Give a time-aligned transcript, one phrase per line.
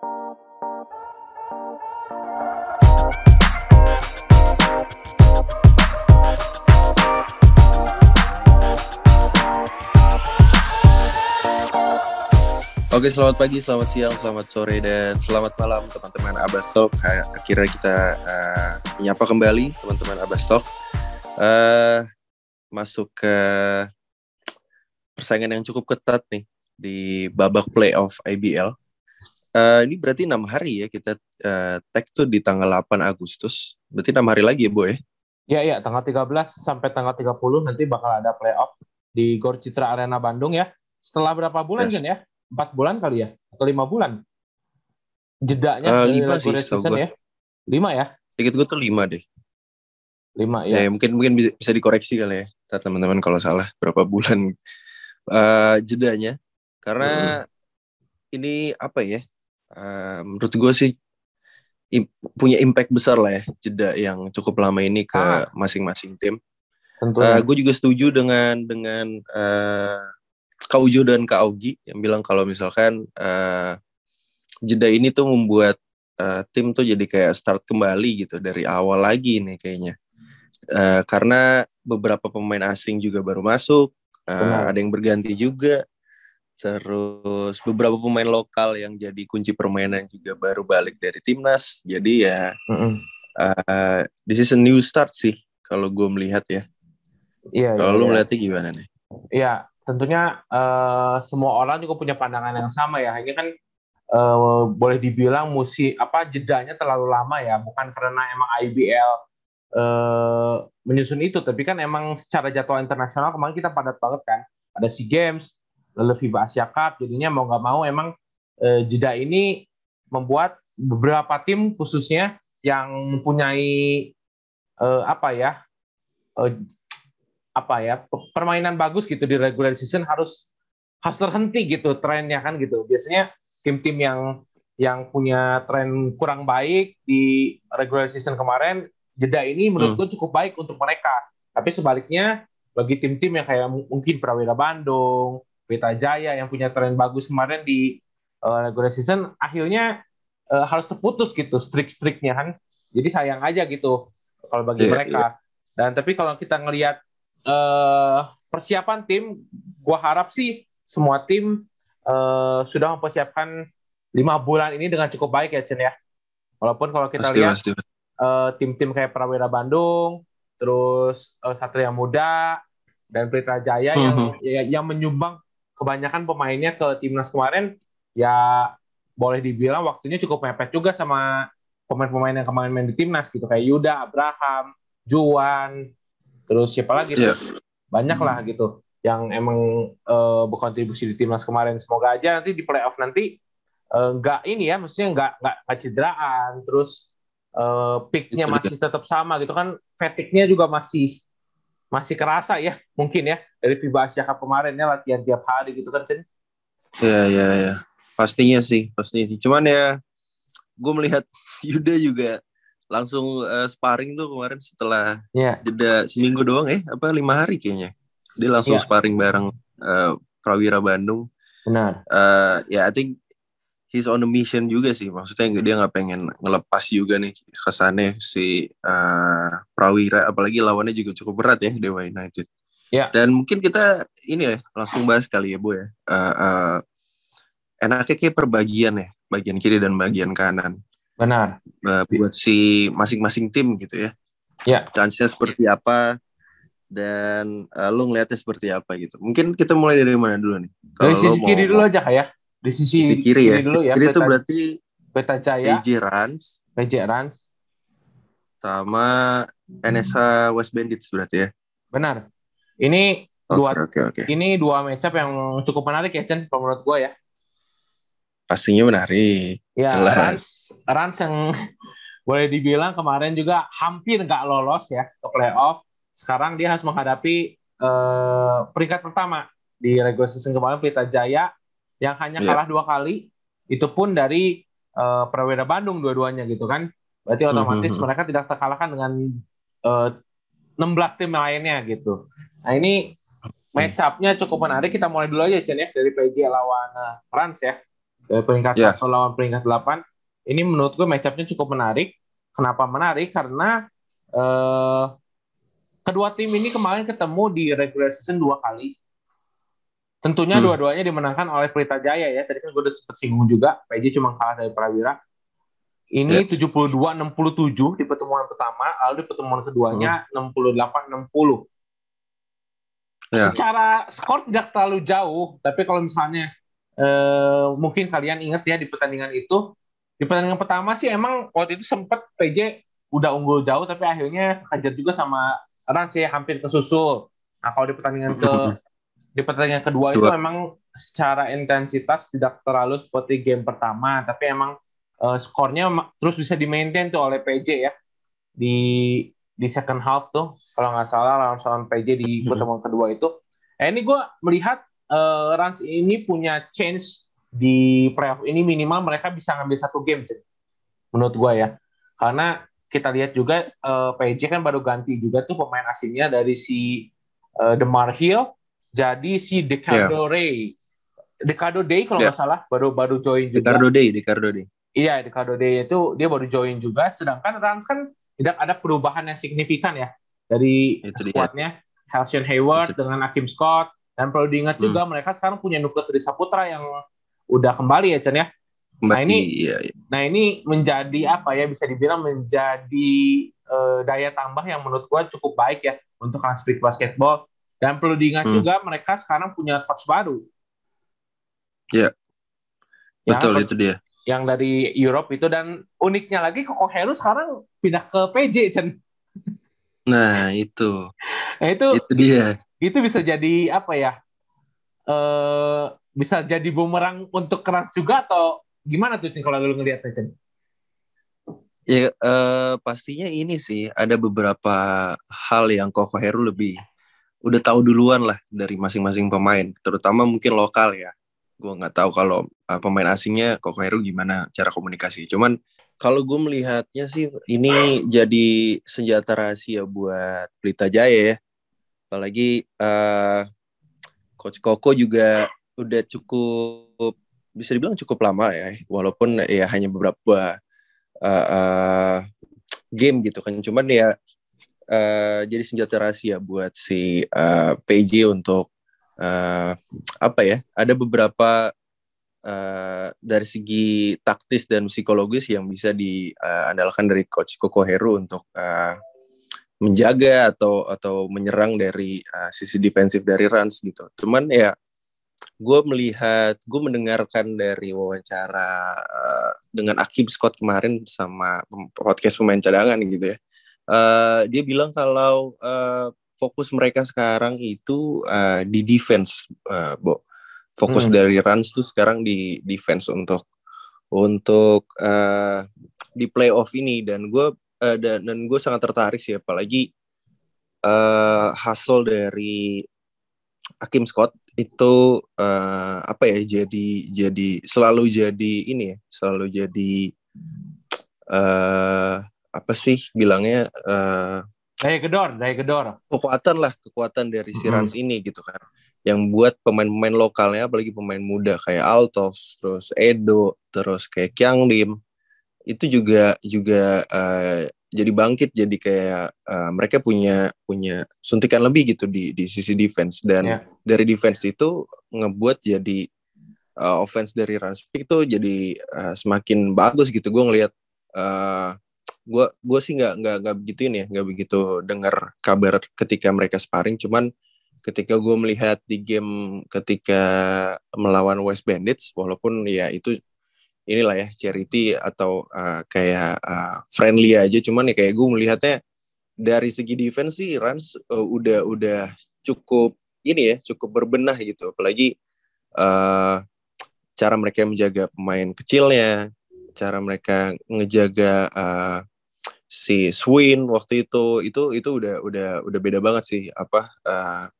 [0.00, 0.08] Oke,
[13.12, 16.96] selamat pagi, selamat siang, selamat sore, dan selamat malam teman-teman Abastok.
[17.36, 20.64] Akhirnya kita uh, menyapa kembali teman-teman Abastok.
[21.36, 22.08] Uh,
[22.72, 23.36] masuk ke
[25.12, 28.79] persaingan yang cukup ketat nih di babak playoff IBL.
[29.50, 33.74] Uh, ini berarti enam hari ya kita uh, tag tuh di tanggal 8 Agustus.
[33.90, 34.94] Berarti enam hari lagi ya, Boy?
[35.50, 38.78] Ya, ya, tanggal 13 sampai tanggal 30 nanti bakal ada playoff
[39.10, 40.70] di Gor Citra Arena Bandung ya.
[41.02, 41.98] Setelah berapa bulan yes.
[41.98, 42.16] kan ya?
[42.50, 44.20] empat bulan kali ya atau lima bulan
[45.38, 47.08] jedanya uh, lima sih season ya
[47.70, 49.22] lima ya sedikit gue tuh lima deh
[50.34, 54.54] lima ya, ya mungkin mungkin bisa, bisa dikoreksi kali ya teman-teman kalau salah berapa bulan
[55.30, 56.38] uh, jedanya
[56.82, 57.59] karena hmm.
[58.30, 59.20] Ini apa ya
[59.74, 60.92] uh, menurut gue sih
[61.90, 62.06] im
[62.38, 65.50] punya impact besar lah ya jeda yang cukup lama ini ke ah.
[65.50, 66.38] masing-masing tim.
[67.00, 70.04] Uh, gue juga setuju dengan dengan uh,
[70.60, 73.74] Kak Ujo dan Kak Augie yang bilang kalau misalkan uh,
[74.60, 75.80] jeda ini tuh membuat
[76.20, 79.94] uh, tim tuh jadi kayak start kembali gitu dari awal lagi nih kayaknya.
[80.70, 83.90] Uh, karena beberapa pemain asing juga baru masuk,
[84.28, 85.82] uh, ada yang berganti juga.
[86.60, 91.80] Terus beberapa pemain lokal yang jadi kunci permainan juga baru balik dari timnas.
[91.88, 92.92] Jadi ya, mm -hmm.
[93.40, 96.62] uh, this is a new start sih kalau gue melihat ya.
[97.48, 97.80] Iya.
[97.80, 98.10] Kalau iya, lu iya.
[98.12, 98.86] melihatnya gimana nih?
[99.32, 99.52] Iya,
[99.88, 103.16] tentunya uh, semua orang juga punya pandangan yang sama ya.
[103.16, 103.46] Hanya kan
[104.12, 109.10] uh, boleh dibilang musim apa jedanya terlalu lama ya, bukan karena emang IBL
[109.80, 114.40] uh, menyusun itu, tapi kan emang secara jadwal internasional kemarin kita padat banget kan.
[114.78, 115.50] Ada SEA Games,
[115.96, 118.14] FIBA Asia Cup, jadinya mau nggak mau emang
[118.62, 119.66] uh, jeda ini
[120.10, 124.10] membuat beberapa tim khususnya yang mempunyai
[124.80, 125.50] uh, apa ya
[126.36, 126.52] uh,
[127.50, 127.94] apa ya
[128.32, 130.48] permainan bagus gitu di regular season harus
[131.00, 133.32] harus terhenti gitu trennya kan gitu biasanya
[133.64, 134.20] tim-tim yang
[134.80, 140.12] yang punya tren kurang baik di regular season kemarin jeda ini menurut hmm.
[140.16, 146.34] cukup baik untuk mereka tapi sebaliknya bagi tim-tim yang kayak mungkin Prawira Bandung, Pelita Jaya
[146.34, 148.02] yang punya tren bagus kemarin di
[148.42, 150.02] uh, regular season akhirnya
[150.50, 152.48] uh, harus terputus gitu strik-striknya kan
[152.90, 154.10] jadi sayang aja gitu
[154.50, 155.30] kalau bagi yeah, mereka yeah.
[155.78, 156.98] dan tapi kalau kita ngelihat
[157.46, 161.64] uh, persiapan tim, gue harap sih semua tim
[162.04, 163.70] uh, sudah mempersiapkan
[164.10, 165.94] lima bulan ini dengan cukup baik ya Chen ya.
[166.58, 167.78] Walaupun kalau kita pasti, lihat tim
[168.20, 170.28] Uh, tim-tim kayak Prawira Bandung,
[170.60, 172.60] terus uh, Satria Muda
[173.08, 174.44] dan Pelita Jaya yang uh-huh.
[174.44, 175.40] ya, yang menyumbang
[175.80, 177.80] kebanyakan pemainnya ke timnas kemarin,
[178.12, 178.68] ya
[179.16, 181.48] boleh dibilang waktunya cukup mepet juga sama
[181.88, 183.48] pemain-pemain yang kemarin main di timnas gitu.
[183.48, 184.76] Kayak Yuda, Abraham,
[185.08, 185.90] Juan,
[186.44, 187.16] terus siapa lagi?
[187.16, 187.36] Yeah.
[187.90, 191.74] banyak lah gitu yang emang uh, berkontribusi di timnas kemarin.
[191.82, 193.34] Semoga aja nanti di playoff nanti
[193.90, 197.10] uh, nggak ini ya maksudnya nggak nggak cederaan terus
[197.58, 201.18] uh, picknya masih tetap sama gitu kan fatigue-nya juga masih
[201.90, 205.90] masih kerasa ya mungkin ya dari FIBA Asia Cup kemarin ya latihan tiap hari gitu
[205.90, 206.22] kan Chen
[207.02, 207.74] ya ya ya
[208.14, 209.84] pastinya sih pastinya cuman ya
[210.80, 211.24] gue melihat
[211.68, 212.32] Yuda juga
[212.90, 215.62] langsung uh, sparring tuh kemarin setelah yeah.
[215.62, 217.94] jeda seminggu doang ya apa lima hari kayaknya.
[218.34, 218.82] Dia langsung yeah.
[218.82, 221.30] sparring bareng uh, Prawira Bandung.
[221.62, 222.02] Benar.
[222.10, 223.22] Uh, ya yeah, I think
[223.90, 228.70] he's on a mission juga sih maksudnya dia nggak pengen ngelepas juga nih kesannya si
[228.86, 232.46] uh, Prawira apalagi lawannya juga cukup berat ya Dewa United
[232.94, 233.10] yeah.
[233.10, 236.76] dan mungkin kita ini ya langsung bahas kali ya bu ya uh, uh,
[237.82, 240.78] enaknya kayak perbagian ya bagian kiri dan bagian kanan
[241.20, 241.60] Benar.
[241.84, 244.10] Uh, buat si masing-masing tim gitu ya.
[244.64, 244.88] Ya.
[244.88, 246.16] Chance-nya seperti apa
[246.88, 249.20] dan uh, lu ngeliatnya seperti apa gitu.
[249.20, 250.72] Mungkin kita mulai dari mana dulu nih?
[250.96, 252.32] Dari sisi kiri dulu aja ya.
[252.60, 253.64] Di sisi, sisi kiri, ya.
[253.64, 253.96] dulu ya.
[253.96, 254.60] Kiri itu berarti
[255.10, 257.50] Peta Jaya, PJ Rans, PJ Rans,
[258.60, 259.08] sama
[259.80, 261.48] NSA West Bandits berarti ya.
[261.88, 262.28] Benar.
[262.76, 264.24] Ini okay, dua okay, okay.
[264.28, 267.12] ini dua matchup yang cukup menarik ya Chen menurut gue ya.
[268.44, 269.64] Pastinya menarik.
[269.72, 271.56] Ya, Rans, Rans yang
[272.28, 275.82] boleh dibilang kemarin juga hampir nggak lolos ya ke playoff.
[276.12, 279.48] Sekarang dia harus menghadapi uh, peringkat pertama
[279.80, 281.48] di regular season kemarin Pelita Jaya
[282.00, 282.48] yang hanya iya.
[282.48, 282.72] kalah yeah.
[282.72, 283.28] dua kali.
[283.70, 284.64] Itu pun dari
[284.98, 286.90] uh, Prawira Bandung dua-duanya gitu kan.
[287.22, 288.02] Berarti hmm, otomatis mm -hmm.
[288.02, 289.12] mereka tidak terkalahkan dengan
[289.84, 292.26] uh, eh, 16 tim lainnya gitu.
[292.64, 293.14] Nah ini
[293.76, 294.90] match up-nya cukup menarik.
[294.90, 297.76] Kita mulai dulu aja Chen ya dari PJ lawan uh, Rans ya.
[298.26, 298.96] dari peringkat yeah.
[298.96, 300.00] satu lawan peringkat delapan.
[300.48, 302.16] Ini menurut gue matchupnya cukup menarik.
[302.50, 303.30] Kenapa menarik?
[303.30, 303.86] Karena
[304.34, 305.14] uh,
[306.02, 308.99] kedua tim ini kemarin ketemu di regular season dua kali.
[310.20, 310.64] Tentunya hmm.
[310.68, 312.44] dua-duanya dimenangkan oleh Pelita Jaya ya.
[312.44, 313.80] Tadi kan gue udah sempat singgung juga.
[313.88, 315.16] PJ cuma kalah dari Prawira.
[316.10, 316.58] Ini yes.
[316.58, 320.50] 72-67 di pertemuan pertama, lalu di pertemuan keduanya hmm.
[320.52, 321.70] 68-60.
[323.30, 323.54] Yeah.
[323.54, 326.50] Secara skor tidak terlalu jauh, tapi kalau misalnya
[326.98, 329.70] eh, mungkin kalian ingat ya di pertandingan itu,
[330.18, 332.82] di pertandingan pertama sih emang waktu itu sempat PJ
[333.14, 335.54] udah unggul jauh, tapi akhirnya kejar juga sama
[335.86, 337.30] Rans ya hampir kesusul.
[337.62, 338.52] Nah kalau di pertandingan ke
[339.30, 340.18] di pertandingan kedua Dua.
[340.18, 344.74] itu memang secara intensitas tidak terlalu seperti game pertama, tapi emang
[345.22, 345.86] uh, skornya
[346.18, 347.92] terus bisa di maintain tuh oleh PJ ya
[348.50, 348.76] di
[349.54, 352.48] di second half tuh kalau nggak salah lawan lawan PJ di hmm.
[352.50, 353.28] pertemuan kedua itu.
[353.80, 359.58] Eh, ini gue melihat uh, Rans ini punya chance di playoff ini minimal mereka bisa
[359.58, 360.38] ngambil satu game sih.
[361.10, 361.74] menurut gue ya
[362.14, 366.54] karena kita lihat juga uh, eh, PJ kan baru ganti juga tuh pemain asingnya dari
[366.54, 367.10] si
[367.58, 368.46] uh, Demar Hill
[368.90, 370.32] jadi si Decado yeah.
[370.32, 370.54] Ray
[371.40, 372.42] Decado Day kalau nggak yeah.
[372.44, 376.46] salah baru baru join juga Decado Day Decado Day Iya, di Day itu dia baru
[376.50, 377.14] join juga.
[377.14, 380.10] Sedangkan Rans kan tidak ada perubahan yang signifikan ya
[380.50, 381.78] dari squadnya.
[382.10, 382.98] Halcyon Hayward itu.
[382.98, 383.94] dengan Akim Scott.
[384.18, 384.84] Dan perlu diingat hmm.
[384.84, 386.82] juga mereka sekarang punya Nukut Saputra yang
[387.46, 388.46] udah kembali ya Chen ya.
[389.00, 389.94] Kembali, nah ini, iya, iya.
[390.12, 393.12] nah ini menjadi apa ya bisa dibilang menjadi
[393.64, 397.48] uh, daya tambah yang menurut gua cukup baik ya untuk Speak Basketball.
[397.80, 398.54] Dan perlu diingat hmm.
[398.60, 400.44] juga mereka sekarang punya coach baru.
[401.90, 402.12] Iya.
[403.24, 403.98] Betul itu dia
[404.28, 408.88] yang dari Europe itu dan uniknya lagi Koko Heru sekarang pindah ke PJ Chen.
[410.04, 411.08] Nah itu.
[411.60, 411.88] nah itu.
[411.96, 412.60] Itu dia.
[412.78, 414.12] Itu bisa jadi apa ya?
[415.08, 420.28] Eh bisa jadi bumerang untuk keras juga atau gimana tuh Chen kalau lu ngeliatnya Chen?
[421.88, 424.76] Ya uh, pastinya ini sih ada beberapa
[425.26, 426.76] hal yang Koko Heru lebih
[427.40, 431.12] udah tahu duluan lah dari masing-masing pemain, terutama mungkin lokal ya
[431.60, 435.28] gue nggak tahu kalau uh, pemain asingnya Koko Heru gimana cara komunikasi.
[435.28, 435.60] Cuman
[436.00, 441.36] kalau gue melihatnya sih ini jadi senjata rahasia buat Pelita Jaya ya.
[442.08, 443.44] Apalagi uh,
[444.40, 447.14] Coach Koko juga udah cukup
[447.52, 450.56] bisa dibilang cukup lama ya, walaupun ya hanya beberapa
[451.20, 452.18] uh, uh,
[452.88, 453.52] game gitu kan.
[453.60, 454.16] Cuman ya
[454.90, 458.68] uh, jadi senjata rahasia buat si uh, PJ untuk
[459.22, 459.72] uh,
[460.18, 461.70] apa ya ada beberapa
[462.44, 468.98] uh, dari segi taktis dan psikologis yang bisa diandalkan dari coach Koko Heru untuk uh,
[469.80, 474.12] menjaga atau atau menyerang dari uh, sisi defensif dari Rans gitu.
[474.20, 474.76] Cuman ya
[475.60, 481.60] gue melihat, gue mendengarkan dari wawancara uh, dengan Akib Scott kemarin sama
[481.92, 483.38] podcast pemain cadangan gitu ya.
[483.90, 490.22] Uh, dia bilang kalau uh, fokus mereka sekarang itu uh, di defense, uh, Bo.
[490.78, 491.12] Fokus hmm.
[491.12, 493.50] dari Rans tuh sekarang di defense untuk
[494.14, 495.66] untuk uh,
[496.14, 499.90] di playoff ini dan gue uh, dan, dan gue sangat tertarik sih apalagi
[500.86, 502.82] uh, hasil dari
[503.78, 509.94] Hakim Scott itu uh, apa ya jadi jadi selalu jadi ini ya selalu jadi
[511.30, 512.16] uh,
[512.50, 514.42] apa sih bilangnya uh,
[514.80, 515.86] Daya gedor, daya gedor.
[516.08, 518.00] Kekuatan lah, kekuatan dari si Rans hmm.
[518.00, 518.56] ini gitu kan.
[519.04, 524.96] Yang buat pemain-pemain lokalnya, apalagi pemain muda kayak Altos, terus Edo, terus kayak Kyang Lim,
[525.68, 532.08] itu juga juga uh, jadi bangkit, jadi kayak uh, mereka punya punya suntikan lebih gitu
[532.08, 533.60] di di sisi defense dan yeah.
[533.84, 536.08] dari defense itu ngebuat jadi
[536.80, 540.32] uh, offense dari Rans itu jadi uh, semakin bagus gitu.
[540.32, 540.72] Gue ngelihat
[541.12, 541.76] uh,
[542.24, 546.56] gue gue sih nggak nggak nggak begitu ini ya nggak begitu dengar kabar ketika mereka
[546.60, 546.96] sparring.
[547.00, 547.32] Cuman
[547.80, 550.22] ketika gue melihat di game ketika
[550.94, 553.16] melawan West Bandits walaupun ya itu
[553.88, 557.58] inilah ya charity atau uh, kayak uh, friendly aja.
[557.58, 558.76] Cuman ya kayak gue melihatnya
[559.34, 562.12] dari segi defense sih Rans uh, udah udah
[562.44, 564.70] cukup ini ya cukup berbenah gitu.
[564.70, 565.16] Apalagi
[565.76, 566.44] uh,
[567.16, 569.32] cara mereka menjaga pemain kecilnya
[569.72, 571.98] cara mereka ngejaga uh,
[572.70, 577.50] si Swin waktu itu itu itu udah udah udah beda banget sih apa uh,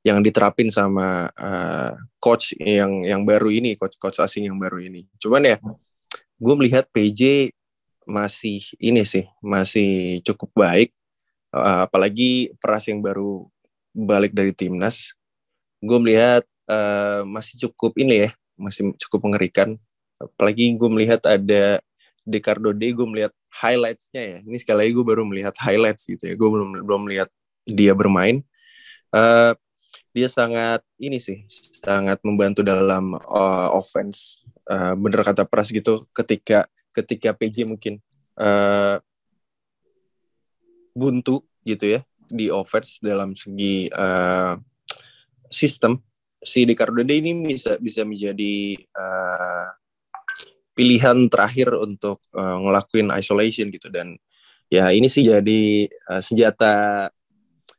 [0.00, 5.04] yang diterapin sama uh, coach yang yang baru ini coach coach asing yang baru ini.
[5.20, 5.56] Cuman ya
[6.40, 7.52] gue melihat PJ
[8.08, 10.90] masih ini sih masih cukup baik
[11.52, 13.44] uh, apalagi peras yang baru
[13.92, 15.12] balik dari timnas.
[15.84, 19.76] Gue melihat uh, masih cukup ini ya masih cukup mengerikan.
[20.16, 21.84] Apalagi gue melihat ada
[22.24, 24.38] Decardo D gue melihat highlightsnya ya.
[24.44, 26.34] Ini sekali lagi gue baru melihat highlights gitu ya.
[26.36, 27.28] Gue belum belum melihat
[27.66, 28.44] dia bermain.
[29.10, 29.56] Uh,
[30.10, 31.46] dia sangat ini sih
[31.82, 34.44] sangat membantu dalam uh, offense.
[34.70, 37.98] Uh, bener kata Pras gitu ketika ketika PJ mungkin
[38.38, 39.02] uh,
[40.94, 42.00] buntu gitu ya
[42.30, 44.54] di offense dalam segi uh,
[45.50, 45.98] sistem
[46.40, 49.79] si Ricardo D ini bisa bisa menjadi uh,
[50.80, 54.16] pilihan terakhir untuk uh, ngelakuin isolation gitu dan
[54.72, 57.12] ya ini sih jadi uh, senjata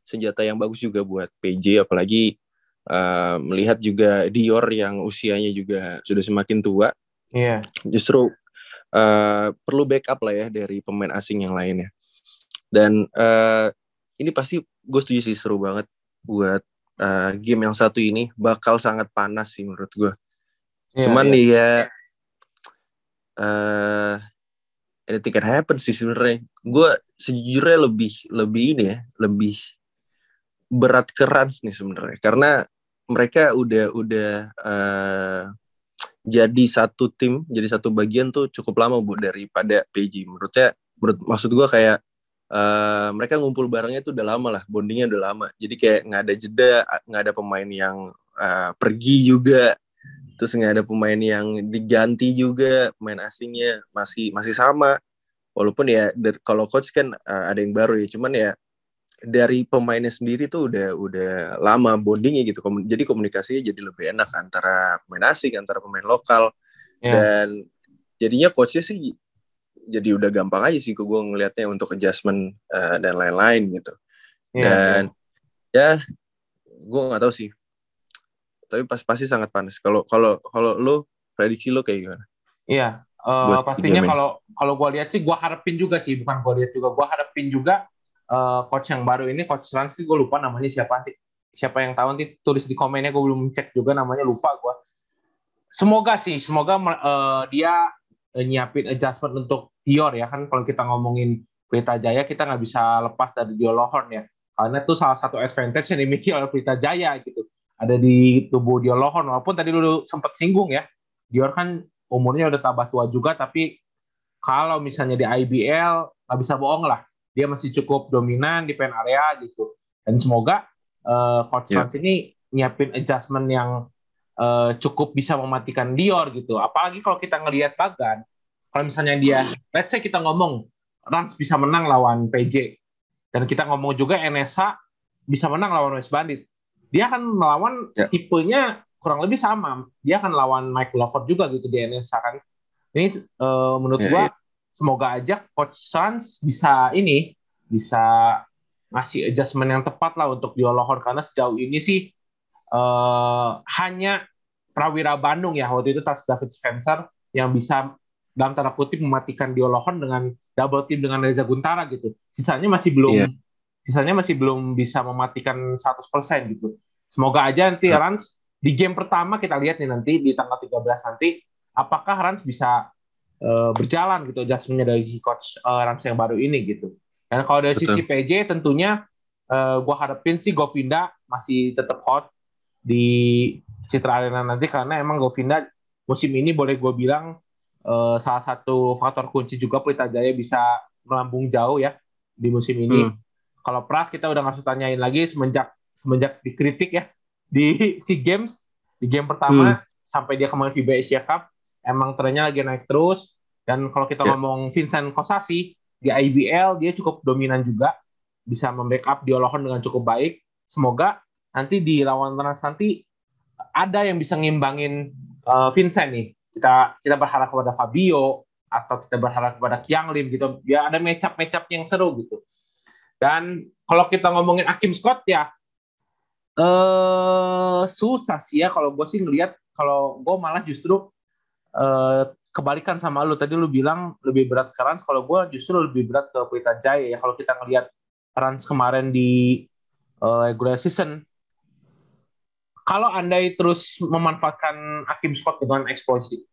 [0.06, 2.38] senjata yang bagus juga buat PJ apalagi
[2.86, 6.94] uh, melihat juga Dior yang usianya juga sudah semakin tua.
[7.34, 7.62] Iya.
[7.66, 7.90] Yeah.
[7.90, 8.30] Justru
[8.94, 11.90] uh, perlu backup lah ya dari pemain asing yang lainnya.
[12.72, 13.68] Dan uh,
[14.22, 15.90] ini pasti gue setuju sih seru banget
[16.22, 16.62] buat
[17.02, 20.14] uh, game yang satu ini bakal sangat panas sih menurut gue.
[20.96, 21.48] Yeah, Cuman yeah.
[21.48, 21.68] ya
[23.42, 24.22] uh,
[25.10, 26.46] anything can happen sih sebenarnya.
[26.62, 29.58] Gue sejujurnya lebih lebih ini ya, lebih
[30.72, 32.64] berat keras nih sebenarnya karena
[33.12, 34.32] mereka udah udah
[34.64, 35.44] uh,
[36.22, 40.30] jadi satu tim, jadi satu bagian tuh cukup lama bu daripada PG.
[40.30, 40.72] Menurutnya,
[41.02, 41.98] menurut maksud gue kayak
[42.54, 45.46] uh, mereka ngumpul barengnya tuh udah lama lah, bondingnya udah lama.
[45.58, 46.74] Jadi kayak nggak ada jeda,
[47.10, 47.98] nggak ada pemain yang
[48.38, 49.74] uh, pergi juga,
[50.42, 54.98] terus nggak ada pemain yang diganti juga, pemain asingnya masih masih sama.
[55.54, 56.10] Walaupun ya
[56.42, 58.50] kalau coach kan uh, ada yang baru ya, cuman ya
[59.22, 61.32] dari pemainnya sendiri tuh udah udah
[61.62, 62.66] lama bondingnya gitu.
[62.66, 66.50] Jadi komunikasinya jadi lebih enak antara pemain asing, antara pemain lokal.
[67.06, 67.14] Yeah.
[67.14, 67.48] Dan
[68.18, 69.14] jadinya coachnya sih
[69.86, 73.94] jadi udah gampang aja sih gue ngelihatnya untuk adjustment uh, dan lain-lain gitu.
[74.58, 75.02] Yeah, dan
[75.70, 76.02] yeah.
[76.02, 76.02] ya
[76.82, 77.54] gue nggak tahu sih.
[78.72, 79.78] Tapi pas pasti sangat panas.
[79.84, 82.24] Kalau kalau kalau lo prediksi lo kayak gimana?
[82.72, 86.72] Iya, uh, pastinya kalau kalau gue lihat sih gue harapin juga sih, bukan gue lihat
[86.72, 87.76] juga, gue harapin juga
[88.32, 91.12] uh, coach yang baru ini coach Rans gue lupa namanya siapa nanti
[91.52, 94.74] siapa yang tahu nanti tulis di komennya gue belum cek juga namanya lupa gue
[95.68, 97.92] semoga sih semoga uh, dia
[98.36, 100.46] uh, nyiapin adjustment untuk Dior ya kan?
[100.46, 104.24] Kalau kita ngomongin Pelita Jaya kita nggak bisa lepas dari Dior Lohorn ya.
[104.54, 107.50] Karena itu salah satu advantage yang dimiliki oleh Pelita Jaya gitu
[107.82, 110.86] ada di tubuh Dior Lohorn walaupun tadi dulu sempat singgung ya.
[111.26, 111.82] Dior kan
[112.14, 113.82] umurnya udah tambah tua juga tapi
[114.38, 117.02] kalau misalnya di IBL nggak bisa bohong lah.
[117.34, 119.74] Dia masih cukup dominan di pen area gitu.
[120.06, 120.70] Dan semoga
[121.10, 121.90] uh, coach yeah.
[121.98, 123.90] ini nyiapin adjustment yang
[124.38, 126.62] uh, cukup bisa mematikan Dior gitu.
[126.62, 128.22] Apalagi kalau kita ngelihat Bagan
[128.72, 129.40] kalau misalnya dia
[129.76, 130.70] let's say kita ngomong
[131.02, 132.78] Rans bisa menang lawan PJ
[133.34, 134.78] dan kita ngomong juga NSA
[135.26, 136.51] bisa menang lawan West Bandit
[136.92, 138.12] dia akan melawan yeah.
[138.12, 142.36] tipenya kurang lebih sama dia akan lawan Mike Lover juga gitu di NSA kan
[142.94, 143.08] ini
[143.40, 144.32] uh, menurut yeah, gua yeah.
[144.76, 147.34] semoga aja coach Sans bisa ini
[147.72, 148.04] bisa
[148.92, 152.12] ngasih adjustment yang tepat lah untuk Lohor karena sejauh ini sih
[152.76, 154.28] uh, hanya
[154.76, 157.96] Prawira Bandung ya waktu itu tas David Spencer yang bisa
[158.36, 162.12] dalam tanda kutip mematikan Lohor dengan double team dengan Reza Guntara gitu.
[162.36, 163.32] Sisanya masih belum yeah.
[163.86, 166.78] Sisanya masih belum bisa mematikan 100% gitu.
[167.12, 168.00] Semoga aja nanti yeah.
[168.00, 171.42] Rans di game pertama kita lihat nih nanti di tanggal 13 nanti
[171.74, 172.94] apakah Rans bisa
[173.42, 176.94] uh, berjalan gitu adjustmentnya dari si coach uh, Rans yang baru ini gitu.
[177.26, 177.98] Dan kalau dari Betul.
[177.98, 179.02] sisi PJ tentunya
[179.50, 182.30] uh, gue harapin sih Govinda masih tetap hot
[182.82, 183.56] di
[183.92, 185.64] Citra Arena nanti karena emang Govinda
[186.06, 187.40] musim ini boleh gue bilang
[187.86, 190.60] uh, salah satu faktor kunci juga Pelita Jaya bisa
[191.08, 191.98] melambung jauh ya
[192.36, 193.10] di musim ini.
[193.10, 193.16] Hmm.
[193.62, 197.04] Kalau Pras kita udah nggak usah tanyain lagi semenjak semenjak dikritik ya
[197.48, 198.62] di SEA Games
[198.98, 199.82] di game pertama hmm.
[200.06, 201.50] sampai dia kemarin FIBA Asia Cup
[201.82, 203.34] emang trennya lagi naik terus
[203.66, 204.34] dan kalau kita yeah.
[204.34, 207.94] ngomong Vincent Kosasi di IBL dia cukup dominan juga
[208.42, 210.42] bisa membackup Diolohon dengan cukup baik.
[210.66, 211.22] Semoga
[211.54, 213.06] nanti di lawan Trans nanti
[213.72, 215.14] ada yang bisa ngimbangin
[215.46, 216.34] uh, Vincent nih.
[216.52, 220.60] Kita kita berharap kepada Fabio atau kita berharap kepada Kiang Lim gitu.
[220.66, 222.42] Dia ada matchup-matchup yang seru gitu.
[223.22, 225.54] Dan kalau kita ngomongin Akim Scott ya
[226.52, 231.08] eh susah sih ya kalau gue sih ngelihat kalau gue malah justru
[231.72, 236.12] eh, kebalikan sama lu tadi lu bilang lebih berat ke Rans kalau gue justru lebih
[236.12, 237.88] berat ke Pelita Jaya ya kalau kita ngelihat
[238.36, 239.64] Rans kemarin di
[240.20, 241.24] uh, regular season
[242.82, 245.86] kalau andai terus memanfaatkan Akim Scott dengan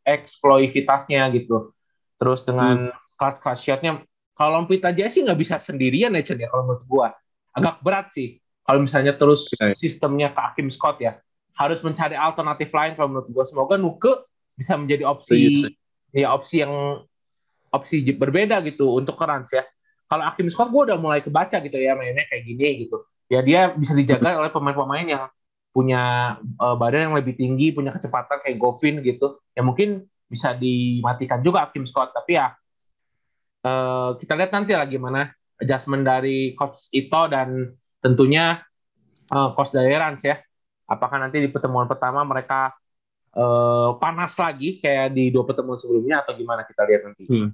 [0.07, 1.73] eksploivitasnya gitu,
[2.21, 3.17] terus dengan hmm.
[3.17, 4.05] kelas-kelas shotnya,
[4.39, 7.09] kalau Pelita Jaya sih nggak bisa sendirian ya Chen ya kalau menurut gua
[7.53, 9.75] agak berat sih kalau misalnya terus okay.
[9.75, 11.19] sistemnya ke Akim Scott ya
[11.59, 15.67] harus mencari alternatif lain kalau menurut gua semoga Nuke bisa menjadi opsi
[16.15, 17.03] ya opsi yang
[17.73, 19.65] opsi berbeda gitu untuk Rans ya.
[20.09, 23.05] Kalau Hakim Scott gue udah mulai kebaca gitu ya mainnya kayak gini gitu.
[23.29, 25.25] Ya dia bisa dijaga oleh pemain-pemain yang
[25.69, 29.37] punya uh, badan yang lebih tinggi, punya kecepatan kayak Govin gitu.
[29.53, 32.17] Ya mungkin bisa dimatikan juga Hakim Scott.
[32.17, 32.57] Tapi ya
[33.69, 35.29] uh, kita lihat nanti lah gimana
[35.61, 38.65] adjustment dari coach Ito dan tentunya
[39.29, 40.41] uh, coach dari Rans ya.
[40.89, 42.73] Apakah nanti di pertemuan pertama mereka
[43.37, 47.25] uh, panas lagi kayak di dua pertemuan sebelumnya atau gimana kita lihat nanti.
[47.29, 47.51] Hmm.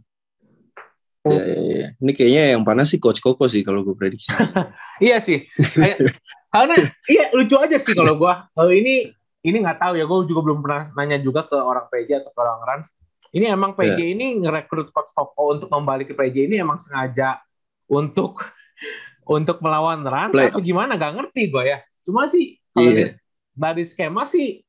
[1.24, 1.86] Ya, ya, ya.
[2.04, 4.28] Ini kayaknya yang panas sih Coach Koko sih kalau gue prediksi.
[5.08, 5.48] iya sih.
[6.52, 6.76] Karena
[7.08, 8.34] iya lucu aja sih kalau gue.
[8.52, 9.08] Kalau ini
[9.40, 10.04] ini nggak tahu ya.
[10.04, 12.86] Gue juga belum pernah nanya juga ke orang PJ atau ke orang Rans.
[13.34, 14.14] Ini emang PJ yeah.
[14.14, 17.42] ini ngerekrut Coach Koko untuk kembali ke PJ ini emang sengaja
[17.90, 18.38] untuk
[19.36, 20.54] untuk melawan Rans Play.
[20.54, 20.94] atau gimana?
[20.94, 21.78] Gak ngerti gue ya.
[22.06, 23.10] Cuma sih kalau yeah.
[23.58, 24.62] dari skema sih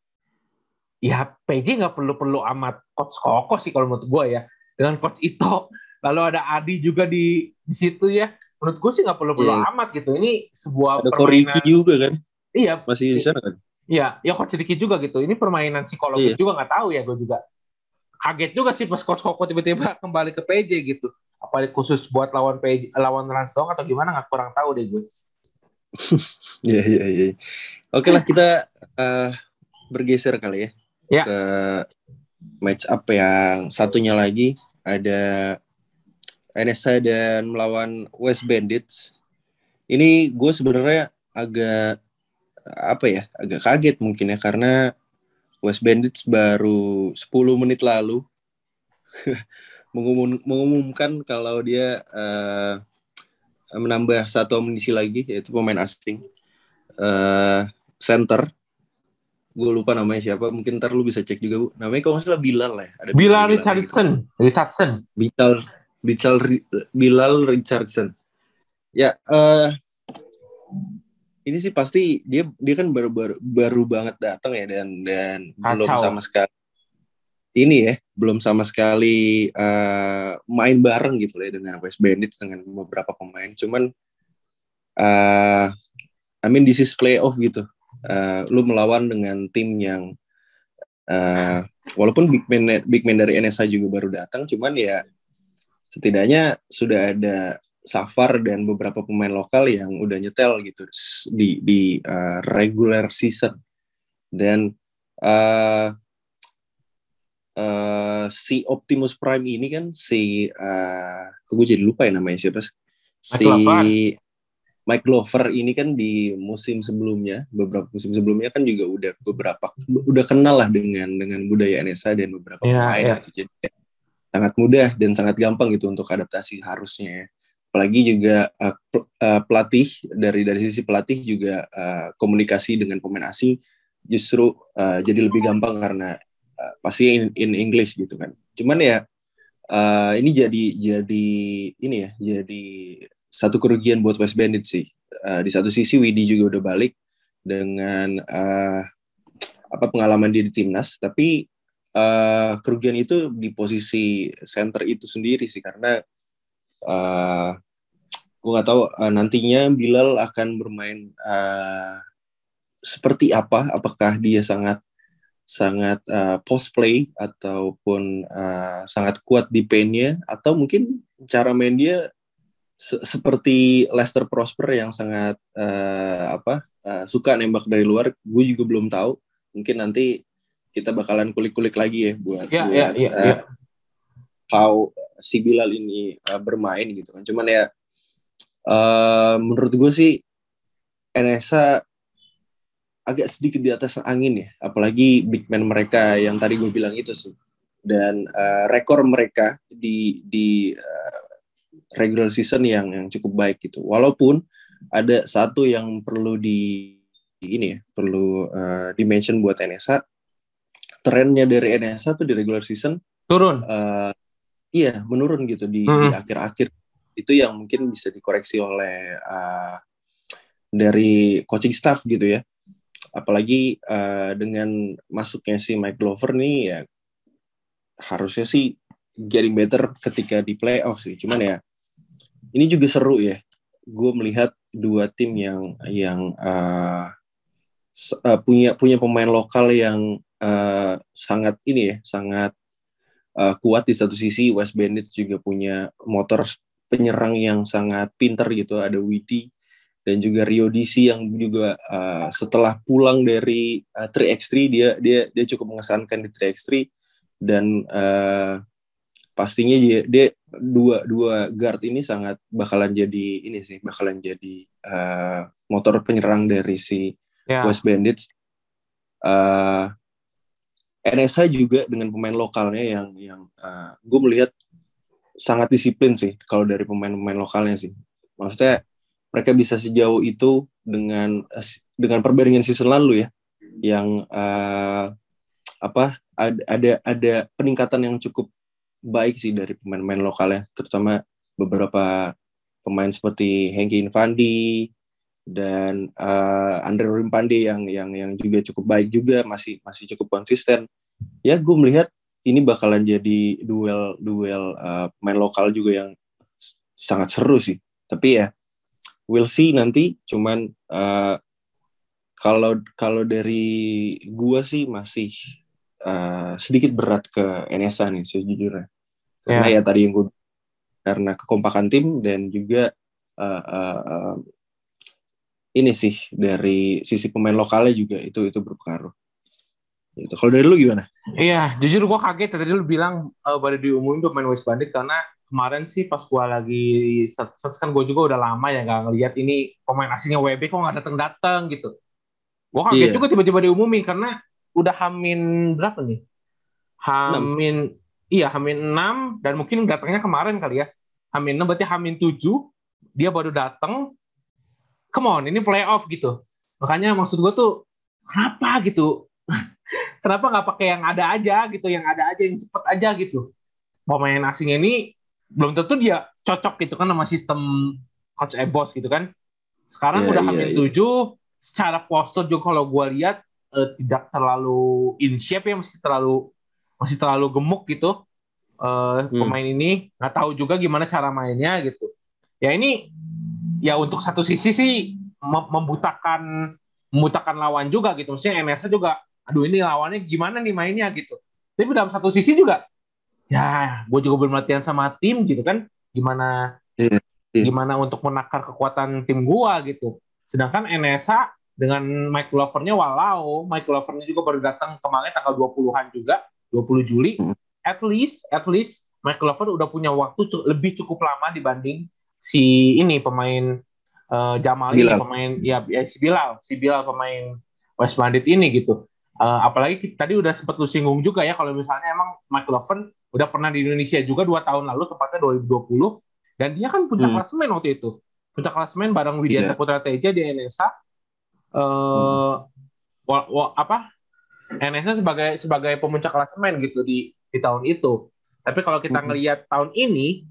[0.98, 4.42] ya PJ nggak perlu-perlu amat coach Koko sih kalau menurut gue ya
[4.74, 5.70] dengan coach Ito
[6.02, 9.70] lalu ada Adi juga di di situ ya menurut gue sih nggak perlu-perlu yeah.
[9.74, 12.14] amat gitu ini sebuah ada permainan juga kan
[12.58, 13.54] iya masih di sana kan
[13.86, 16.40] iya ya coach Ricky juga gitu ini permainan psikologis yeah.
[16.40, 17.38] juga nggak tahu ya gue juga
[18.26, 22.58] kaget juga sih pas coach Koko tiba-tiba kembali ke PJ gitu apa khusus buat lawan
[22.58, 25.06] PJ lawan Ransong atau gimana nggak kurang tahu deh gue
[26.66, 27.28] Iya iya iya.
[27.94, 28.68] Oke lah kita
[29.00, 29.32] uh,
[29.88, 30.70] bergeser kali ya
[31.08, 31.24] ya.
[31.24, 31.40] ke
[32.62, 35.56] match up yang satunya lagi ada
[36.56, 39.12] NSA dan melawan West Bandits.
[39.86, 42.02] Ini gue sebenarnya agak
[42.66, 44.96] apa ya, agak kaget mungkin ya karena
[45.66, 48.22] West Bandits baru 10 menit lalu.
[49.96, 52.84] Mengumum, mengumumkan kalau dia uh,
[53.74, 56.20] menambah satu amunisi lagi yaitu pemain asing
[57.00, 57.64] uh,
[57.96, 58.52] center.
[59.56, 61.68] Gue lupa namanya siapa mungkin ntar lu bisa cek juga bu.
[61.80, 64.44] Namanya kalau nggak salah Bilal ya ada Bilal, Bilal Richardson gitu.
[64.44, 65.54] Richardson Bilal
[66.04, 66.36] Bilal
[66.92, 68.08] Bilal Richardson.
[68.92, 69.72] Ya uh,
[71.46, 75.72] ini sih pasti dia dia kan baru baru, baru banget datang ya dan dan Kacau.
[75.78, 76.54] belum sama sekali
[77.56, 83.14] ini ya belum sama sekali uh, main bareng gitu ya dengan West Bandits dengan beberapa
[83.16, 83.94] pemain cuman
[85.00, 85.66] uh,
[86.44, 87.64] I mean this is playoff gitu
[88.10, 90.18] uh, lu melawan dengan tim yang
[91.08, 91.62] uh,
[91.96, 95.06] walaupun big man big man dari NSA juga baru datang cuman ya
[95.86, 97.56] setidaknya sudah ada
[97.86, 100.84] Safar dan beberapa pemain lokal yang udah nyetel gitu
[101.30, 103.62] di di uh, regular season
[104.34, 104.74] dan
[105.22, 105.94] uh,
[107.56, 112.66] uh, si Optimus Prime ini kan si uh, gue jadi lupa ya namanya siapa
[113.22, 113.46] si
[114.86, 120.26] Mike Glover ini kan di musim sebelumnya, beberapa musim sebelumnya kan juga udah beberapa udah
[120.30, 123.18] kenal lah dengan dengan budaya NSA dan beberapa yeah, pemain yeah.
[123.18, 123.30] gitu.
[123.34, 123.72] Jadi ya,
[124.30, 127.26] sangat mudah dan sangat gampang gitu untuk adaptasi harusnya.
[127.76, 128.72] Apalagi juga uh,
[129.52, 129.84] pelatih
[130.16, 133.60] dari dari sisi pelatih juga uh, komunikasi dengan pemain asing
[134.08, 136.16] justru uh, jadi lebih gampang karena
[136.56, 138.32] uh, pasti in, in English gitu kan.
[138.56, 139.04] Cuman ya
[139.68, 141.28] uh, ini jadi jadi
[141.76, 142.64] ini ya jadi
[143.28, 144.88] satu kerugian buat West Bandit sih.
[145.28, 146.96] Uh, di satu sisi Widi juga udah balik
[147.44, 148.88] dengan uh,
[149.68, 151.52] apa pengalaman dia di timnas, tapi
[151.92, 156.00] uh, kerugian itu di posisi center itu sendiri sih karena
[156.88, 157.52] uh,
[158.46, 161.98] gue nggak tahu uh, nantinya Bilal akan bermain uh,
[162.78, 163.74] seperti apa?
[163.74, 164.78] Apakah dia sangat
[165.46, 172.06] sangat uh, post play ataupun uh, sangat kuat di paintnya atau mungkin cara main dia
[172.78, 178.62] se seperti Lester Prosper yang sangat uh, apa uh, suka nembak dari luar, gue juga
[178.62, 179.18] belum tahu.
[179.58, 180.22] Mungkin nanti
[180.70, 183.40] kita bakalan kulik-kulik lagi ya buat, yeah, buat yeah, yeah, uh, yeah.
[184.54, 187.26] how si Bilal ini uh, bermain gitu kan.
[187.26, 187.74] Cuman ya
[188.70, 190.12] uh, menurut gue sih
[191.16, 191.82] NSA
[193.06, 197.14] agak sedikit di atas angin ya, apalagi big man mereka yang tadi gue bilang itu
[197.14, 197.34] sih.
[197.86, 201.26] Dan uh, rekor mereka di di uh,
[202.02, 203.86] regular season yang yang cukup baik gitu.
[203.86, 204.42] Walaupun
[204.90, 206.98] ada satu yang perlu di,
[207.46, 210.02] ini ya, perlu uh, dimention buat NSA.
[211.06, 212.98] Trennya dari NSA tuh di regular season
[213.30, 213.62] turun.
[213.66, 214.10] Uh,
[214.74, 216.10] iya, menurun gitu di hmm.
[216.10, 216.68] di akhir-akhir.
[217.16, 219.80] Itu yang mungkin bisa dikoreksi oleh uh,
[220.70, 222.44] dari coaching staff gitu ya.
[223.16, 226.80] Apalagi uh, dengan masuknya si Mike Glover nih ya
[227.96, 228.76] harusnya sih
[229.16, 231.16] getting better ketika di playoff sih.
[231.16, 231.56] Cuman ya
[232.52, 233.40] ini juga seru ya.
[233.88, 237.08] Gue melihat dua tim yang yang uh,
[238.24, 242.52] uh, punya punya pemain lokal yang uh, sangat ini ya, sangat
[243.40, 246.44] uh, kuat di satu sisi West Bandits juga punya motor
[246.90, 249.50] penyerang yang sangat pinter gitu ada Widi
[250.06, 255.46] dan juga Rio DC yang juga uh, setelah pulang dari uh, 3x3 dia dia dia
[255.50, 256.86] cukup mengesankan di 3x3
[257.42, 258.62] dan uh,
[259.36, 265.42] pastinya dia dia dua dua guard ini sangat bakalan jadi ini sih bakalan jadi uh,
[265.68, 267.12] motor penyerang dari si
[267.50, 267.68] yeah.
[267.68, 268.32] West Bandits
[269.26, 269.92] uh,
[271.06, 274.50] NSA juga dengan pemain lokalnya yang yang uh, gue melihat
[275.36, 277.92] sangat disiplin sih kalau dari pemain-pemain lokalnya sih.
[278.40, 278.84] Maksudnya
[279.32, 281.44] mereka bisa sejauh itu dengan
[281.96, 283.28] dengan perbandingan season lalu ya,
[283.84, 285.12] yang uh,
[285.84, 288.48] apa ada, ada ada peningkatan yang cukup
[289.06, 291.22] baik sih dari pemain-pemain lokalnya, terutama
[291.56, 292.36] beberapa
[292.84, 294.90] pemain seperti Hengki Infandi
[295.46, 300.90] dan uh, Andre Rimpande yang yang yang juga cukup baik juga masih masih cukup konsisten
[301.46, 302.10] ya gue melihat
[302.46, 306.12] ini bakalan jadi duel duel uh, main lokal juga yang
[306.94, 307.82] sangat seru sih.
[308.06, 308.54] Tapi ya
[309.26, 310.22] we'll see nanti.
[310.30, 311.36] Cuman uh,
[312.38, 315.34] kalau kalau dari gue sih masih
[316.06, 318.86] uh, sedikit berat ke NSA nih sejujurnya.
[319.42, 319.82] Karena yeah.
[319.82, 320.26] ya tadi yang gue
[321.06, 322.90] karena kekompakan tim dan juga
[323.38, 324.36] uh, uh, uh,
[325.76, 329.14] ini sih dari sisi pemain lokalnya juga itu itu berpengaruh
[330.16, 330.32] Gitu.
[330.40, 331.04] Kalau dari lu gimana?
[331.36, 335.20] Iya, jujur gue kaget tadi lu bilang uh, baru diumumin pemain West Bandit karena
[335.52, 336.88] kemarin sih pas gue lagi
[337.28, 340.80] search, search kan gue juga udah lama ya nggak ngeliat ini pemain aslinya WB kok
[340.80, 342.00] nggak datang datang gitu.
[342.72, 343.16] Gue kaget yeah.
[343.16, 344.40] juga tiba-tiba diumumin karena
[344.72, 345.40] udah hamin
[345.76, 346.20] berapa nih?
[346.96, 347.76] Hamin
[348.32, 348.36] 6.
[348.40, 350.88] iya hamin 6 dan mungkin datangnya kemarin kali ya.
[351.36, 352.40] Hamin 6 berarti hamin 7
[353.12, 354.16] dia baru datang.
[355.12, 356.40] Come on, ini playoff gitu.
[356.80, 357.72] Makanya maksud gue tuh
[358.28, 359.28] kenapa gitu
[360.26, 363.54] kenapa nggak pakai yang ada aja gitu yang ada aja yang cepet aja gitu.
[364.10, 365.14] Pemain asing ini
[365.54, 367.60] belum tentu dia cocok gitu kan sama sistem
[368.34, 369.30] coach Ebos gitu kan.
[369.86, 370.78] Sekarang yeah, udah yeah, hamil yeah.
[370.82, 371.14] tujuh
[371.62, 373.46] secara postur juga kalau gue lihat
[373.78, 376.50] uh, tidak terlalu in shape ya masih terlalu
[376.98, 378.26] masih terlalu gemuk gitu
[378.82, 379.30] uh, hmm.
[379.30, 380.10] pemain ini.
[380.18, 382.10] Nggak tahu juga gimana cara mainnya gitu.
[382.58, 383.14] Ya ini
[383.78, 385.14] ya untuk satu sisi sih
[385.46, 386.74] membutakan
[387.14, 388.34] membutakan lawan juga gitu.
[388.34, 391.38] Maksudnya NSA juga aduh ini lawannya gimana nih mainnya gitu.
[391.76, 392.88] Tapi dalam satu sisi juga,
[393.52, 397.20] ya gue juga belum latihan sama tim gitu kan, gimana yeah,
[397.54, 397.66] yeah.
[397.68, 400.18] gimana untuk menakar kekuatan tim gue gitu.
[400.50, 406.48] Sedangkan NSA dengan Mike Glovernya walau Mike Glovernya juga baru datang kemarin tanggal 20-an juga,
[406.72, 407.56] 20 Juli, mm.
[407.84, 412.06] at least at least Mike Glover udah punya waktu cu lebih cukup lama dibanding
[412.38, 413.82] si ini pemain
[414.30, 417.58] uh, Jamal ini pemain ya, ya si Bilal, si Bilal pemain
[417.98, 419.10] West Bandit ini gitu.
[419.36, 423.12] Uh, apalagi kita, tadi udah sempat lu singgung juga ya kalau misalnya emang Mike Loven
[423.36, 425.92] udah pernah di Indonesia juga dua tahun lalu tepatnya 2020
[426.56, 427.36] dan dia kan puncak hmm.
[427.36, 428.24] klasemen waktu itu
[428.56, 429.76] puncak klasemen bareng Widya yeah.
[429.76, 430.88] Putra Teja di NSA uh,
[431.76, 432.56] hmm.
[433.28, 434.08] wa, wa, apa
[434.72, 438.32] NSA sebagai sebagai pemuncak klasemen gitu di di tahun itu
[438.64, 439.28] tapi kalau kita hmm.
[439.28, 440.48] ngelihat tahun ini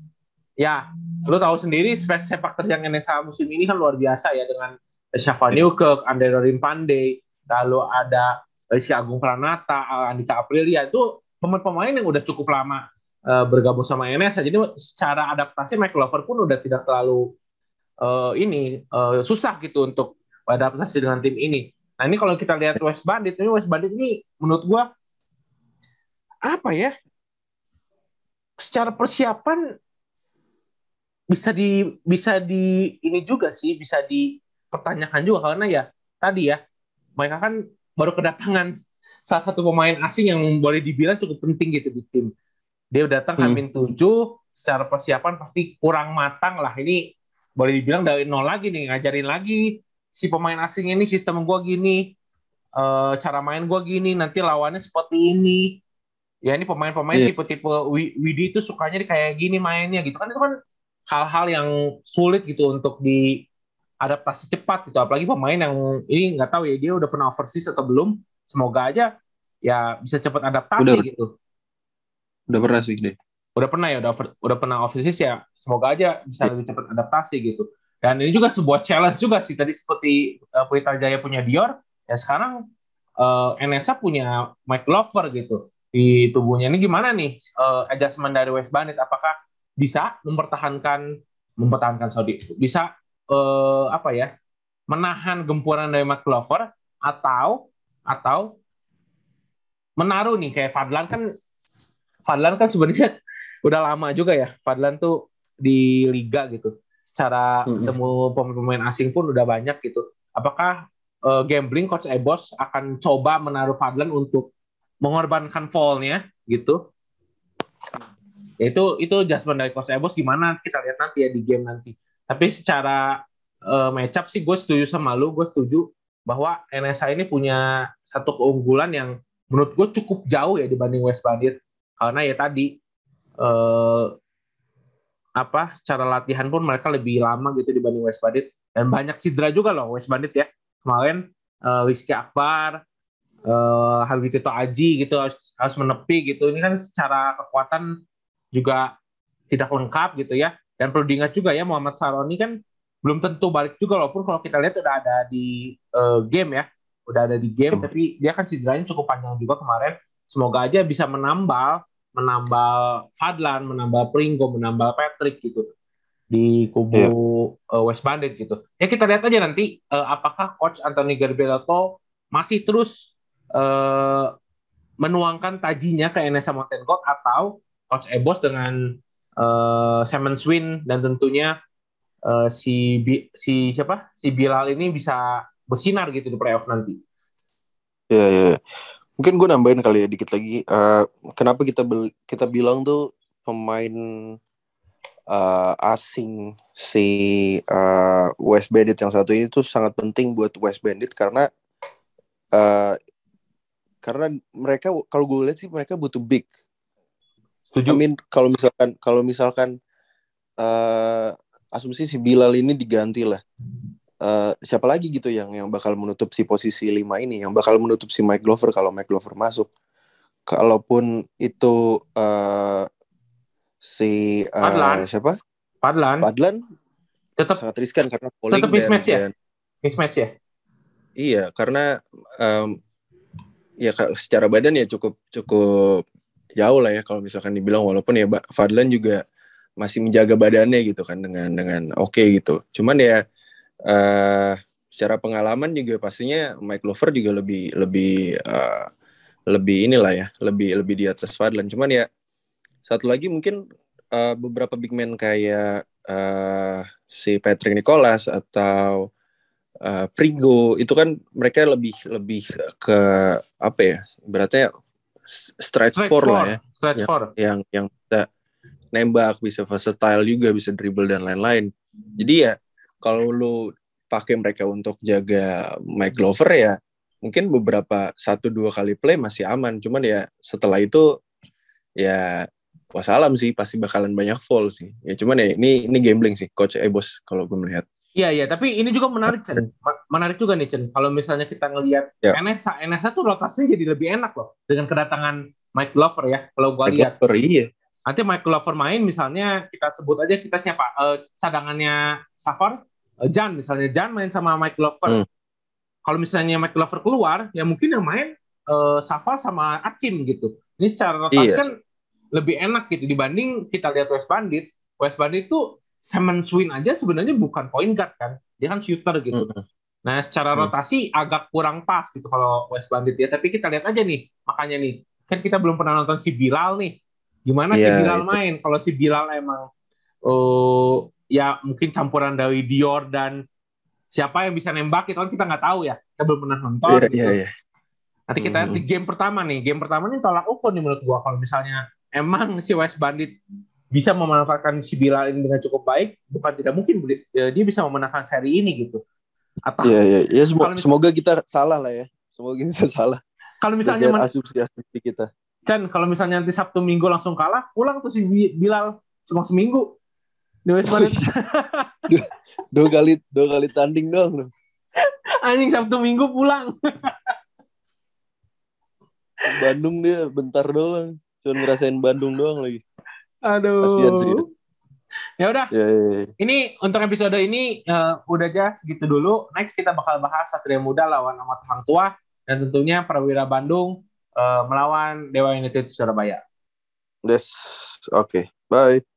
[0.60, 0.92] ya
[1.24, 4.76] lu tahu sendiri sepak terjang NSA musim ini kan luar biasa ya dengan
[5.14, 12.08] Shafa Newkirk, Andre Rimpande, lalu ada Rizky Agung Pranata, eh, Andika Aprilia itu pemain-pemain yang
[12.08, 12.88] udah cukup lama
[13.28, 14.40] uh, bergabung sama NS.
[14.40, 17.36] Jadi secara adaptasi Mike Glover pun udah tidak terlalu
[18.00, 20.16] uh, ini uh, susah gitu untuk
[20.48, 21.68] adaptasi dengan tim ini.
[22.00, 24.82] Nah ini kalau kita lihat West Bandit, ini West Bandit ini menurut gua
[26.40, 26.96] apa ya?
[28.56, 29.76] Secara persiapan
[31.24, 35.82] bisa di bisa di ini juga sih bisa dipertanyakan juga karena ya
[36.20, 36.60] tadi ya
[37.16, 38.78] mereka kan baru kedatangan
[39.24, 42.26] salah satu pemain asing yang boleh dibilang cukup penting gitu di tim.
[42.92, 43.44] Dia datang hmm.
[43.48, 46.74] Hamin tujuh, secara persiapan pasti kurang matang lah.
[46.76, 47.10] Ini
[47.54, 49.82] boleh dibilang dari nol lagi nih, ngajarin lagi
[50.14, 52.14] si pemain asing ini sistem gue gini,
[52.78, 55.60] uh, cara main gue gini, nanti lawannya seperti ini.
[56.44, 57.32] Ya ini pemain-pemain yeah.
[57.32, 60.60] tipe-tipe Widi itu sukanya kayak gini mainnya gitu kan itu kan
[61.08, 61.68] hal-hal yang
[62.04, 63.48] sulit gitu untuk di
[63.98, 64.98] adaptasi cepat gitu.
[64.98, 65.74] Apalagi pemain yang
[66.10, 68.18] ini nggak tahu ya dia udah pernah overseas atau belum.
[68.44, 69.04] Semoga aja
[69.64, 71.24] ya bisa cepat adaptasi udah, gitu.
[72.50, 73.16] Udah pernah sih deh
[73.54, 77.70] udah pernah ya udah udah pernah overseas ya semoga aja bisa lebih cepat adaptasi gitu.
[78.02, 82.16] Dan ini juga sebuah challenge juga sih tadi seperti uh, Pelita Jaya punya Dior ya
[82.18, 82.68] sekarang
[83.16, 85.70] uh, NSA punya Mike Glover gitu.
[85.94, 88.98] Di tubuhnya ini gimana nih uh, adjustment dari West Bandit?
[88.98, 89.38] Apakah
[89.78, 91.22] bisa mempertahankan
[91.54, 92.90] mempertahankan Saudi bisa
[93.88, 94.36] apa ya
[94.84, 96.68] menahan gempuran dari Matt Glover
[97.00, 97.72] atau
[98.04, 98.60] atau
[99.96, 101.30] menaruh nih kayak Fadlan kan
[102.24, 103.20] Fadlan kan sebenarnya
[103.66, 104.56] udah lama juga ya.
[104.60, 106.80] Fadlan tuh di liga gitu.
[107.04, 107.84] Secara hmm.
[107.84, 110.12] ketemu pemain-pemain asing pun udah banyak gitu.
[110.34, 110.88] Apakah
[111.22, 114.52] uh, gambling coach Ebos akan coba menaruh Fadlan untuk
[114.98, 116.90] mengorbankan fallnya gitu?
[118.56, 121.92] Ya itu itu adjustment dari coach Ebos gimana kita lihat nanti ya di game nanti.
[122.24, 123.20] Tapi secara
[123.64, 125.92] uh, matchup sih gue setuju sama lu, gue setuju
[126.24, 129.08] bahwa NSA ini punya satu keunggulan yang
[129.52, 131.60] menurut gue cukup jauh ya dibanding West Bandit.
[132.00, 132.80] Karena ya tadi
[133.36, 134.16] uh,
[135.34, 138.52] apa secara latihan pun mereka lebih lama gitu dibanding West Bandit.
[138.74, 140.48] Dan banyak cedera juga loh West Bandit ya.
[140.80, 141.28] Kemarin
[141.60, 142.82] uh, Rizky Akbar
[143.44, 146.48] uh, Tito Aji gitu harus, harus menepi gitu.
[146.48, 148.00] Ini kan secara kekuatan
[148.48, 148.96] juga
[149.52, 152.58] tidak lengkap gitu ya dan perlu diingat juga ya Muhammad Saroni kan
[153.04, 156.64] belum tentu balik juga walaupun kalau kita lihat udah ada di uh, game ya
[157.04, 157.84] udah ada di game hmm.
[157.84, 161.84] tapi dia kan cederanya cukup panjang juga kemarin semoga aja bisa menambal
[162.16, 165.68] menambal Fadlan menambal Pringgo menambal Patrick gitu
[166.24, 167.12] di kubu yeah.
[167.12, 167.76] Iya.
[167.76, 172.00] uh, West Bandit gitu ya kita lihat aja nanti uh, apakah coach Anthony Garbelato
[172.32, 173.12] masih terus
[173.52, 174.32] uh,
[174.96, 177.60] menuangkan tajinya ke NSA Mountain Gold atau
[177.90, 178.96] coach Ebos dengan
[179.38, 181.60] uh, Simon Swin dan tentunya
[182.24, 183.02] uh, si
[183.34, 186.98] si siapa si Bilal ini bisa bersinar gitu di playoff nanti.
[188.08, 188.50] Ya ya.
[189.14, 190.66] Mungkin gue nambahin kali ya dikit lagi.
[190.66, 191.06] Uh,
[191.38, 191.86] kenapa kita
[192.26, 193.14] kita bilang tuh
[193.46, 193.94] pemain
[195.28, 197.06] uh, asing si
[197.68, 201.48] uh, West Bandit yang satu ini tuh sangat penting buat West Bandit karena
[202.52, 202.94] uh,
[204.04, 206.44] karena mereka kalau gue lihat sih mereka butuh big.
[207.74, 207.90] Setuju.
[207.98, 209.68] Mean kalau misalkan kalau misalkan
[210.54, 211.34] uh,
[211.74, 213.42] asumsi si Bilal ini diganti lah.
[214.22, 218.14] Uh, siapa lagi gitu yang yang bakal menutup si posisi lima ini, yang bakal menutup
[218.14, 219.68] si Mike Glover kalau Mike Glover masuk.
[220.46, 222.86] Kalaupun itu uh,
[223.82, 225.10] si uh, Padlan.
[225.10, 225.32] siapa?
[225.82, 226.18] Padlan.
[226.22, 226.54] Padlan
[227.34, 229.34] tetap sangat riskan karena polling tetap mismatch ya.
[229.82, 230.28] Mismatch ya.
[231.14, 231.98] Iya, karena
[232.38, 232.78] um,
[233.74, 236.06] ya secara badan ya cukup cukup
[236.54, 239.26] jauh lah ya kalau misalkan dibilang walaupun ya Fadlan juga
[239.74, 242.62] masih menjaga badannya gitu kan dengan dengan oke okay gitu.
[242.70, 243.26] Cuman ya
[243.82, 244.54] uh,
[244.86, 248.86] secara pengalaman juga pastinya Mike Glover juga lebih lebih uh,
[249.44, 251.66] lebih inilah ya, lebih lebih di atas Fadlan.
[251.66, 252.04] Cuman ya
[252.80, 253.66] satu lagi mungkin
[254.14, 259.10] uh, beberapa big man kayak uh, si Patrick Nicholas atau
[259.82, 262.46] uh, Prigo itu kan mereka lebih lebih
[262.78, 262.98] ke
[263.58, 263.98] apa ya?
[264.22, 264.70] Beratnya
[265.24, 266.58] stretch, stretch four, lah ya.
[266.76, 267.00] Stretch
[267.34, 268.26] yang, yang yang
[268.94, 271.74] nembak, bisa versatile juga, bisa dribble dan lain-lain.
[272.14, 272.54] Jadi ya
[273.02, 273.74] kalau lu
[274.06, 276.74] pakai mereka untuk jaga Mike Glover ya
[277.24, 279.80] mungkin beberapa satu dua kali play masih aman.
[279.80, 281.16] Cuman ya setelah itu
[281.96, 282.44] ya
[282.92, 284.92] wassalam sih pasti bakalan banyak fall sih.
[285.00, 287.88] Ya cuman ya ini ini gambling sih coach Ebos kalau gue melihat.
[288.14, 289.74] Iya iya, tapi ini juga menarik Chen.
[290.06, 290.86] Menarik juga nih Chen.
[290.94, 292.38] Kalau misalnya kita ngelihat ya.
[292.38, 296.46] NSA, NSA tuh rotasinya jadi lebih enak loh dengan kedatangan Mike Glover ya.
[296.54, 297.18] Kalau gue lihat.
[297.18, 297.66] Glover iya
[298.04, 302.84] nanti Michael Lover main misalnya kita sebut aja kita siapa uh, cadangannya Safar
[303.18, 305.26] uh, Jan misalnya Jan main sama Michael Lover hmm.
[306.04, 308.36] kalau misalnya Michael Lover keluar ya mungkin yang main
[308.68, 311.56] uh, Safar sama Acim gitu ini secara rotasi iya.
[311.56, 311.68] kan
[312.28, 314.68] lebih enak gitu dibanding kita lihat West Bandit
[315.00, 319.48] West Bandit itu Simon Swin aja sebenarnya bukan point guard kan dia kan shooter gitu
[319.48, 319.64] hmm.
[320.04, 320.68] nah secara hmm.
[320.68, 324.76] rotasi agak kurang pas gitu kalau West Bandit ya tapi kita lihat aja nih makanya
[324.76, 327.00] nih kan kita belum pernah nonton si Bilal nih
[327.44, 328.28] Gimana yeah, si Bilal itu.
[328.32, 328.52] main?
[328.58, 329.68] Kalau si Bilal emang
[330.24, 330.96] uh,
[331.28, 333.44] ya mungkin campuran dari Dior dan
[334.08, 336.00] siapa yang bisa nembak itu kan kita nggak tahu ya.
[336.00, 336.88] Kita belum pernah nonton.
[336.88, 337.20] Yeah, gitu.
[337.20, 337.52] yeah, yeah.
[338.24, 338.72] Nanti kita mm.
[338.72, 339.60] di game pertama nih.
[339.60, 343.44] Game pertama nih tolak ukur nih menurut gua kalau misalnya emang si West Bandit
[343.94, 348.26] bisa memanfaatkan si Bilal ini dengan cukup baik, bukan tidak mungkin ya, dia bisa memenangkan
[348.26, 349.06] seri ini gitu.
[349.62, 352.10] Atau Iya, iya, ya, semoga, semoga kita salah lah ya.
[352.34, 353.22] Semoga kita salah.
[353.62, 355.30] Kalau misalnya asumsi-asumsi kita.
[355.62, 358.26] Chan kalau misalnya nanti Sabtu Minggu langsung kalah pulang tuh si
[358.58, 358.98] Bilal.
[359.30, 359.94] Cuma seminggu.
[360.64, 361.12] West Bandit
[362.10, 362.24] dua,
[362.72, 364.48] dua kali dua kali tanding dong
[365.44, 366.80] anjing Sabtu Minggu pulang.
[369.60, 371.20] Bandung dia bentar doang.
[371.44, 372.80] Cuma ngerasain Bandung doang lagi
[373.44, 374.32] aduh kasian sih
[375.38, 376.22] ya udah ya, ya, ya.
[376.40, 381.06] ini untuk episode ini uh, udah aja segitu dulu next kita bakal bahas Satria Muda
[381.06, 382.16] lawan amat Hang Tua
[382.48, 384.02] dan tentunya Prawira Bandung
[384.36, 386.44] uh, melawan Dewa United Surabaya.
[387.24, 387.48] Yes,
[388.12, 388.28] oke.
[388.28, 388.44] Okay.
[388.68, 389.13] Bye.